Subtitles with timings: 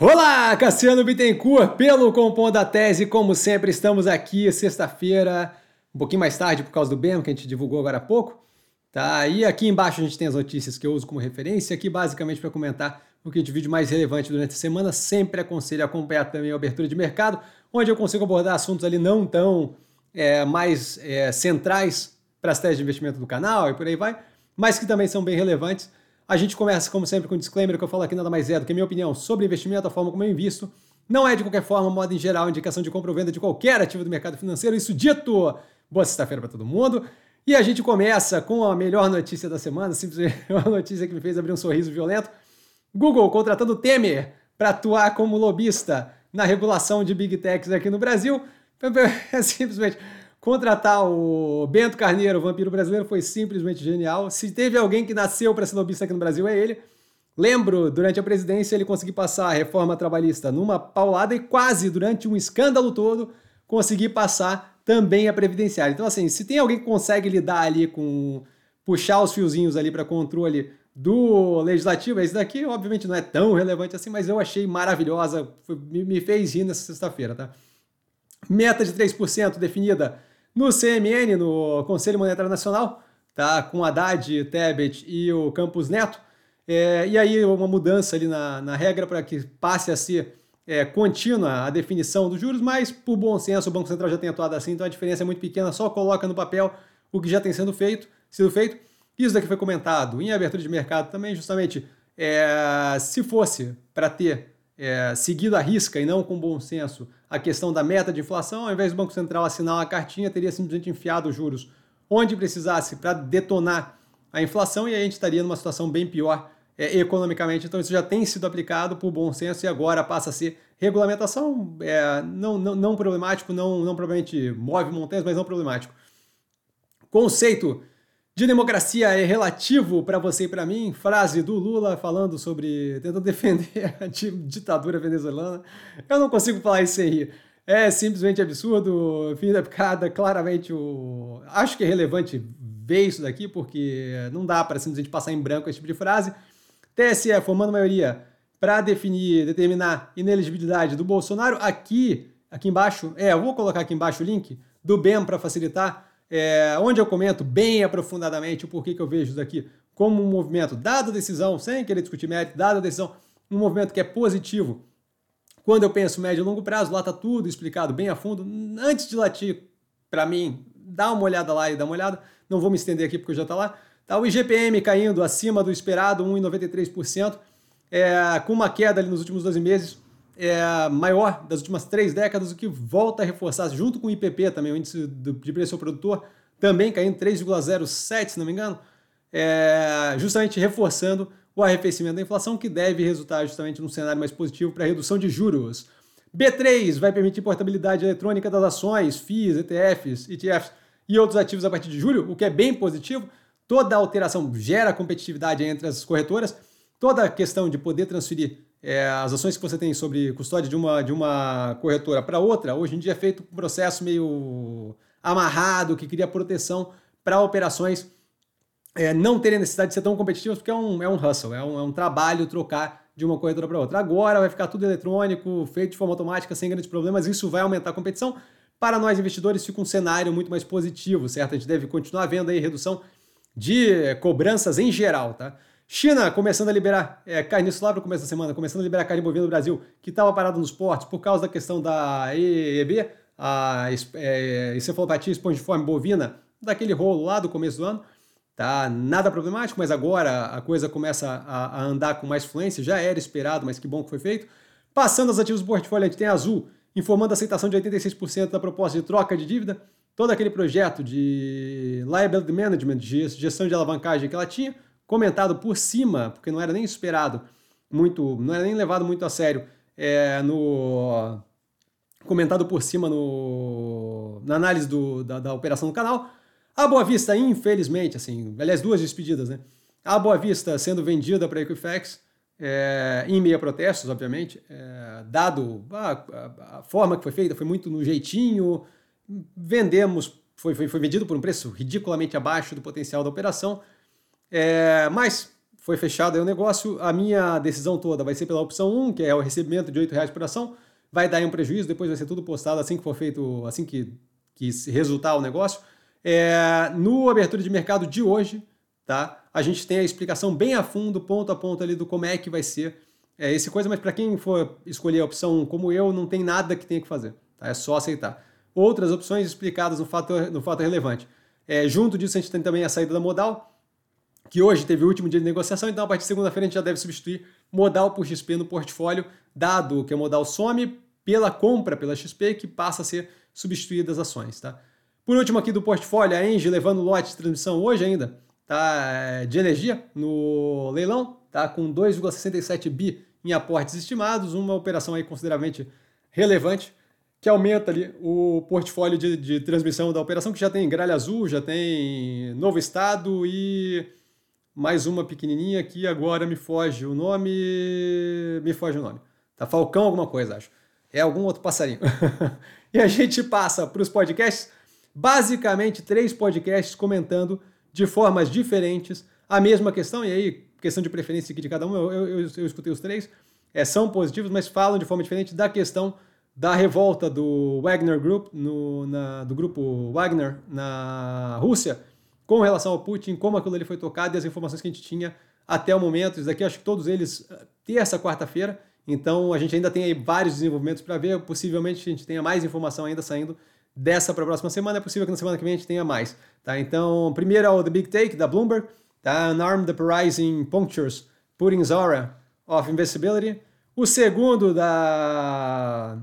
[0.00, 5.52] Olá, Cassiano Bittencourt, pelo Compondo da Tese, como sempre, estamos aqui sexta-feira,
[5.92, 8.40] um pouquinho mais tarde por causa do BEM, que a gente divulgou agora há pouco.
[8.92, 9.26] Tá?
[9.26, 12.40] E aqui embaixo a gente tem as notícias que eu uso como referência, aqui basicamente
[12.40, 14.92] para comentar o que de vídeo mais relevante durante a semana.
[14.92, 17.40] Sempre aconselho a acompanhar também a abertura de mercado,
[17.72, 19.74] onde eu consigo abordar assuntos ali não tão
[20.14, 24.16] é, mais é, centrais para as teses de investimento do canal e por aí vai,
[24.56, 25.90] mas que também são bem relevantes.
[26.28, 28.60] A gente começa, como sempre, com um disclaimer que eu falo aqui nada mais é
[28.60, 30.70] do que minha opinião sobre investimento, a forma como eu invisto.
[31.08, 33.80] Não é de qualquer forma, modo em geral, indicação de compra ou venda de qualquer
[33.80, 34.76] ativo do mercado financeiro.
[34.76, 35.54] Isso dito!
[35.90, 37.02] Boa sexta-feira para todo mundo.
[37.46, 41.20] E a gente começa com a melhor notícia da semana, simplesmente uma notícia que me
[41.22, 42.28] fez abrir um sorriso violento.
[42.94, 48.42] Google contratando Temer para atuar como lobista na regulação de Big Techs aqui no Brasil.
[49.32, 49.98] É simplesmente
[50.40, 54.30] Contratar o Bento Carneiro, o vampiro brasileiro, foi simplesmente genial.
[54.30, 56.78] Se teve alguém que nasceu para ser lobista aqui no Brasil, é ele.
[57.36, 62.26] Lembro, durante a presidência, ele conseguiu passar a reforma trabalhista numa paulada e quase, durante
[62.26, 63.32] um escândalo todo,
[63.66, 65.92] conseguir passar também a previdenciária.
[65.92, 68.42] Então, assim, se tem alguém que consegue lidar ali com
[68.84, 73.94] puxar os fiozinhos ali para controle do legislativo, esse daqui, obviamente, não é tão relevante
[73.94, 77.50] assim, mas eu achei maravilhosa, me fez rir nessa sexta-feira, tá?
[78.48, 80.18] Meta de 3% definida
[80.58, 83.00] no CMN, no Conselho Monetário Nacional,
[83.32, 83.62] tá?
[83.62, 86.20] com Haddad, Tebet e o Campos Neto.
[86.66, 90.34] É, e aí uma mudança ali na, na regra para que passe a ser
[90.66, 94.28] é, contínua a definição dos juros, mas por bom senso o Banco Central já tem
[94.28, 96.74] atuado assim, então a diferença é muito pequena, só coloca no papel
[97.12, 98.76] o que já tem sendo feito, sido feito.
[99.16, 101.86] Isso daqui foi comentado em abertura de mercado também, justamente
[102.16, 107.38] é, se fosse para ter é, seguido a risca e não com bom senso a
[107.38, 110.88] questão da meta de inflação, ao invés do Banco Central assinar uma cartinha, teria simplesmente
[110.88, 111.70] enfiado os juros
[112.08, 113.98] onde precisasse para detonar
[114.32, 117.66] a inflação e aí a gente estaria numa situação bem pior é, economicamente.
[117.66, 121.76] Então isso já tem sido aplicado por bom senso e agora passa a ser regulamentação
[121.80, 125.92] é, não, não, não problemático, não, não provavelmente move montanhas, mas não problemático.
[127.10, 127.82] Conceito
[128.38, 130.92] de democracia é relativo para você e para mim.
[130.92, 133.00] Frase do Lula falando sobre.
[133.02, 135.60] tentando defender a ditadura venezuelana.
[136.08, 137.30] Eu não consigo falar isso sem rir.
[137.66, 139.36] É simplesmente absurdo.
[139.40, 141.42] Fim da picada, claramente o.
[141.48, 145.68] Acho que é relevante ver isso daqui, porque não dá para simplesmente passar em branco
[145.68, 146.32] esse tipo de frase.
[146.94, 148.22] TSE formando maioria
[148.60, 151.58] para definir, determinar ineligibilidade do Bolsonaro.
[151.60, 156.07] Aqui, aqui embaixo, é, eu vou colocar aqui embaixo o link do BEM para facilitar
[156.30, 160.30] é, onde eu comento bem aprofundadamente o porquê que eu vejo isso daqui como um
[160.30, 163.16] movimento, dada a decisão, sem querer discutir mérito, dada a decisão,
[163.50, 164.84] um movimento que é positivo.
[165.64, 168.46] Quando eu penso médio e longo prazo, lá está tudo explicado bem a fundo.
[168.80, 169.64] Antes de latir,
[170.08, 172.20] para mim, dá uma olhada lá e dá uma olhada.
[172.48, 173.76] Não vou me estender aqui porque já está lá.
[174.06, 177.36] Tá o IGPM caindo acima do esperado, 1,93%,
[177.90, 179.98] é, com uma queda ali nos últimos 12 meses
[180.38, 184.52] é, maior das últimas três décadas, o que volta a reforçar, junto com o IPP
[184.52, 186.24] também, o índice de preço ao produtor,
[186.60, 188.78] também caindo 3,07, se não me engano,
[189.32, 194.70] é, justamente reforçando o arrefecimento da inflação, que deve resultar justamente num cenário mais positivo
[194.70, 195.86] para a redução de juros.
[196.36, 200.70] B3 vai permitir portabilidade eletrônica das ações, FIIs, ETFs, ETFs
[201.08, 203.28] e outros ativos a partir de julho, o que é bem positivo.
[203.66, 206.56] Toda alteração gera competitividade entre as corretoras.
[207.00, 210.76] Toda a questão de poder transferir é, as ações que você tem sobre custódia de
[210.76, 215.96] uma, de uma corretora para outra, hoje em dia é feito um processo meio amarrado,
[215.96, 216.92] que cria proteção
[217.24, 218.10] para operações
[218.94, 221.62] é, não terem necessidade de ser tão competitivas, porque é um, é um hustle, é
[221.62, 223.98] um, é um trabalho trocar de uma corretora para outra.
[223.98, 227.90] Agora vai ficar tudo eletrônico, feito de forma automática, sem grandes problemas, isso vai aumentar
[227.90, 228.36] a competição.
[228.78, 231.54] Para nós investidores fica um cenário muito mais positivo, certo?
[231.54, 233.02] A gente deve continuar vendo aí redução
[233.56, 235.56] de cobranças em geral, tá?
[235.90, 239.06] China começando a liberar é, carne, lá para o começo da semana, começando a liberar
[239.06, 243.08] carne bovina no Brasil, que estava parado nos portos por causa da questão da EEB,
[243.38, 248.02] a é, encefalopatia espongiforme bovina, daquele rolo lá do começo do ano.
[248.54, 252.98] Tá nada problemático, mas agora a coisa começa a, a andar com mais fluência, já
[252.98, 254.46] era esperado, mas que bom que foi feito.
[254.92, 258.60] Passando aos ativos do portfólio, a gente tem Azul informando a aceitação de 86% da
[258.60, 259.80] proposta de troca de dívida,
[260.14, 264.74] todo aquele projeto de liability management, de gestão de alavancagem que ela tinha,
[265.08, 267.40] comentado por cima, porque não era nem esperado
[267.90, 269.64] muito, não era nem levado muito a sério,
[269.96, 271.42] é, no
[272.26, 276.30] comentado por cima no, na análise do, da, da operação do canal.
[276.76, 279.60] A Boa Vista, infelizmente, assim, aliás, duas despedidas, né?
[280.04, 282.20] A Boa Vista sendo vendida para a Equifax,
[282.60, 287.66] é, em meia protestos, obviamente, é, dado a, a, a, forma que foi feita, foi
[287.66, 288.84] muito no jeitinho,
[289.56, 293.80] vendemos, foi, foi, foi vendido por um preço ridiculamente abaixo do potencial da operação,
[294.50, 298.94] é, mas foi fechado aí o negócio, a minha decisão toda vai ser pela opção
[299.08, 300.76] 1, que é o recebimento de R$ reais por ação,
[301.10, 304.12] vai dar um prejuízo, depois vai ser tudo postado assim que for feito, assim que,
[304.54, 305.80] que resultar o negócio.
[306.22, 308.62] É, no abertura de mercado de hoje,
[309.06, 309.44] tá?
[309.52, 312.36] A gente tem a explicação bem a fundo, ponto a ponto ali do como é
[312.36, 312.98] que vai ser
[313.38, 316.44] é, esse coisa, mas para quem for escolher a opção 1 como eu, não tem
[316.44, 317.68] nada que tenha que fazer, tá?
[317.68, 318.44] É só aceitar.
[318.74, 321.26] Outras opções explicadas no fato, no fato relevante.
[321.66, 323.77] É, junto disso, a gente tem também a saída da modal,
[324.50, 326.74] que hoje teve o último dia de negociação, então a partir de segunda-feira a gente
[326.74, 329.24] já deve substituir modal por XP no portfólio,
[329.54, 334.18] dado que a modal some pela compra pela XP, que passa a ser substituída as
[334.18, 334.60] ações.
[334.60, 334.80] Tá?
[335.26, 339.58] Por último aqui do portfólio, a Engie levando lote de transmissão hoje ainda tá, de
[339.58, 345.86] energia no leilão, tá, com 2,67 bi em aportes estimados, uma operação aí consideravelmente
[346.30, 346.94] relevante,
[347.40, 351.46] que aumenta ali o portfólio de, de transmissão da operação, que já tem Gralha Azul,
[351.46, 354.06] já tem Novo Estado e
[354.78, 357.50] mais uma pequenininha que agora me foge o nome.
[358.62, 359.20] Me foge o nome.
[359.56, 360.70] Tá Falcão alguma coisa, acho.
[361.12, 361.98] É algum outro passarinho.
[362.94, 364.70] e a gente passa para os podcasts.
[365.12, 367.60] Basicamente, três podcasts comentando
[367.92, 370.24] de formas diferentes a mesma questão.
[370.24, 373.28] E aí, questão de preferência aqui de cada um, eu, eu, eu, escutei os três.
[373.74, 376.14] É, são positivos, mas falam de forma diferente da questão
[376.54, 381.98] da revolta do Wagner Group, no, na, do grupo Wagner na Rússia
[382.48, 385.02] com relação ao Putin, como aquilo ali foi tocado e as informações que a gente
[385.02, 385.36] tinha
[385.66, 386.38] até o momento.
[386.38, 388.80] Isso daqui, acho que todos eles, eh, terça, quarta-feira.
[389.06, 391.38] Então, a gente ainda tem aí vários desenvolvimentos para ver.
[391.40, 393.54] Possivelmente a gente tenha mais informação ainda saindo
[393.94, 394.96] dessa para a próxima semana.
[394.96, 396.34] É possível que na semana que vem a gente tenha mais.
[396.64, 396.80] Tá?
[396.80, 398.88] Então, primeiro é o The Big Take, da Bloomberg.
[399.20, 399.50] Tá?
[399.50, 401.28] Unarmed the Rising Punctures,
[401.58, 402.34] Putting Zora
[402.66, 403.60] of Invisibility.
[403.94, 406.16] O segundo da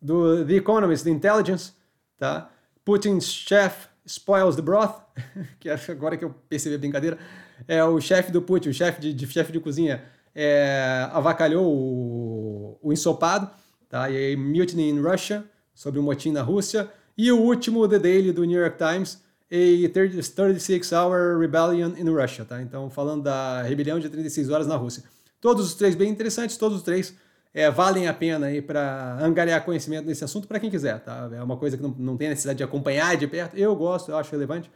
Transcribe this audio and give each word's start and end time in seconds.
do 0.00 0.46
The 0.46 0.54
Economist, 0.54 1.02
The 1.02 1.10
Intelligence. 1.10 1.72
Tá? 2.16 2.48
Putin's 2.84 3.26
Chef 3.26 3.88
spoils 4.06 4.56
the 4.56 4.62
broth, 4.62 5.00
que 5.58 5.68
que 5.76 5.92
agora 5.92 6.16
que 6.16 6.24
eu 6.24 6.34
percebi 6.48 6.74
a 6.74 6.78
brincadeira, 6.78 7.18
é 7.66 7.82
o 7.84 8.00
chefe 8.00 8.30
do 8.30 8.42
Putin, 8.42 8.70
o 8.70 8.74
chefe 8.74 9.00
de, 9.00 9.12
de 9.12 9.26
de 9.52 9.60
cozinha, 9.60 10.02
é, 10.34 11.08
avacalhou 11.12 11.64
o, 11.66 12.78
o 12.82 12.92
ensopado, 12.92 13.50
tá? 13.88 14.10
E 14.10 14.16
aí, 14.16 14.36
Mutiny 14.36 14.90
in 14.90 15.00
Russia, 15.00 15.44
sobre 15.74 16.00
o 16.00 16.02
motim 16.02 16.32
na 16.32 16.42
Rússia. 16.42 16.90
E 17.16 17.30
o 17.30 17.40
último, 17.40 17.86
The 17.88 17.98
Daily, 17.98 18.32
do 18.32 18.44
New 18.44 18.60
York 18.60 18.76
Times, 18.76 19.22
a 19.50 19.88
36-hour 19.88 21.38
rebellion 21.38 21.92
in 21.96 22.08
Russia, 22.10 22.44
tá? 22.44 22.60
Então, 22.60 22.90
falando 22.90 23.22
da 23.22 23.62
rebelião 23.62 24.00
de 24.00 24.08
36 24.08 24.50
horas 24.50 24.66
na 24.66 24.76
Rússia. 24.76 25.04
Todos 25.40 25.66
os 25.66 25.74
três 25.74 25.94
bem 25.94 26.10
interessantes, 26.10 26.56
todos 26.56 26.78
os 26.78 26.82
três 26.82 27.14
é, 27.54 27.70
valem 27.70 28.08
a 28.08 28.12
pena 28.12 28.46
aí 28.46 28.60
para 28.60 29.16
angariar 29.20 29.64
conhecimento 29.64 30.06
nesse 30.06 30.24
assunto 30.24 30.48
para 30.48 30.58
quem 30.58 30.68
quiser, 30.68 30.98
tá? 30.98 31.30
É 31.32 31.40
uma 31.40 31.56
coisa 31.56 31.76
que 31.76 31.82
não, 31.82 31.94
não 31.96 32.16
tem 32.16 32.28
necessidade 32.28 32.56
de 32.56 32.64
acompanhar 32.64 33.16
de 33.16 33.28
perto. 33.28 33.56
Eu 33.56 33.76
gosto, 33.76 34.10
eu 34.10 34.16
acho 34.16 34.32
relevante. 34.32 34.68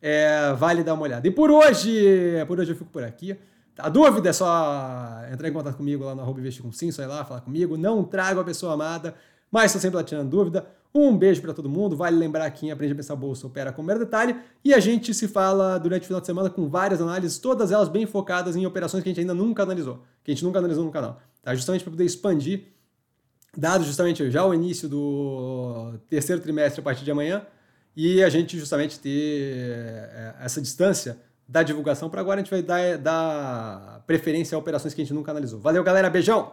É, 0.00 0.52
vale 0.52 0.84
dar 0.84 0.94
uma 0.94 1.02
olhada. 1.02 1.26
E 1.26 1.32
por 1.32 1.50
hoje, 1.50 2.44
por 2.46 2.60
hoje 2.60 2.70
eu 2.70 2.76
fico 2.76 2.90
por 2.90 3.02
aqui. 3.02 3.36
A 3.76 3.88
dúvida 3.88 4.28
é 4.28 4.32
só 4.32 5.20
entrar 5.32 5.48
em 5.48 5.52
contato 5.52 5.76
comigo 5.76 6.04
lá 6.04 6.14
no 6.14 6.20
arroba 6.22 6.38
investir 6.38 6.62
com 6.62 6.70
sim, 6.70 6.92
só 6.92 7.02
ir 7.02 7.06
lá 7.06 7.24
falar 7.24 7.40
comigo. 7.40 7.76
Não 7.76 8.04
trago 8.04 8.38
a 8.38 8.44
pessoa 8.44 8.74
amada, 8.74 9.16
mas 9.50 9.66
estou 9.66 9.80
sempre 9.80 9.96
lá 9.96 10.04
tirando 10.04 10.30
dúvida. 10.30 10.64
Um 10.94 11.16
beijo 11.16 11.40
para 11.42 11.52
todo 11.52 11.68
mundo. 11.68 11.96
Vale 11.96 12.16
lembrar 12.16 12.48
que 12.52 12.60
quem 12.60 12.70
aprende 12.70 12.92
a 12.92 12.96
pensar 12.96 13.16
bolsa 13.16 13.48
opera 13.48 13.72
com 13.72 13.82
mero 13.82 13.98
detalhe. 13.98 14.36
E 14.64 14.72
a 14.72 14.78
gente 14.78 15.12
se 15.12 15.26
fala 15.26 15.76
durante 15.78 16.02
o 16.02 16.06
final 16.06 16.20
de 16.20 16.26
semana 16.26 16.50
com 16.50 16.68
várias 16.68 17.00
análises, 17.00 17.38
todas 17.38 17.72
elas 17.72 17.88
bem 17.88 18.06
focadas 18.06 18.54
em 18.54 18.64
operações 18.64 19.02
que 19.02 19.08
a 19.08 19.10
gente 19.10 19.20
ainda 19.20 19.34
nunca 19.34 19.64
analisou, 19.64 20.02
que 20.22 20.30
a 20.30 20.34
gente 20.34 20.44
nunca 20.44 20.60
analisou 20.60 20.84
no 20.84 20.92
canal. 20.92 21.20
Tá? 21.42 21.54
Justamente 21.54 21.82
para 21.82 21.90
poder 21.90 22.04
expandir, 22.04 22.62
dado 23.56 23.84
justamente 23.84 24.30
já 24.30 24.46
o 24.46 24.54
início 24.54 24.88
do 24.88 25.94
terceiro 26.08 26.40
trimestre 26.40 26.80
a 26.80 26.84
partir 26.84 27.04
de 27.04 27.10
amanhã, 27.10 27.44
e 27.94 28.22
a 28.22 28.30
gente 28.30 28.58
justamente 28.58 28.98
ter 28.98 30.08
é, 30.10 30.34
essa 30.40 30.60
distância 30.62 31.18
da 31.46 31.62
divulgação 31.62 32.08
para 32.08 32.20
agora 32.20 32.40
a 32.40 32.42
gente 32.42 32.50
vai 32.50 32.62
dar, 32.62 32.96
dar 32.96 34.02
preferência 34.06 34.56
a 34.56 34.58
operações 34.58 34.94
que 34.94 35.02
a 35.02 35.04
gente 35.04 35.12
nunca 35.12 35.30
analisou. 35.30 35.60
Valeu, 35.60 35.84
galera, 35.84 36.08
beijão! 36.08 36.50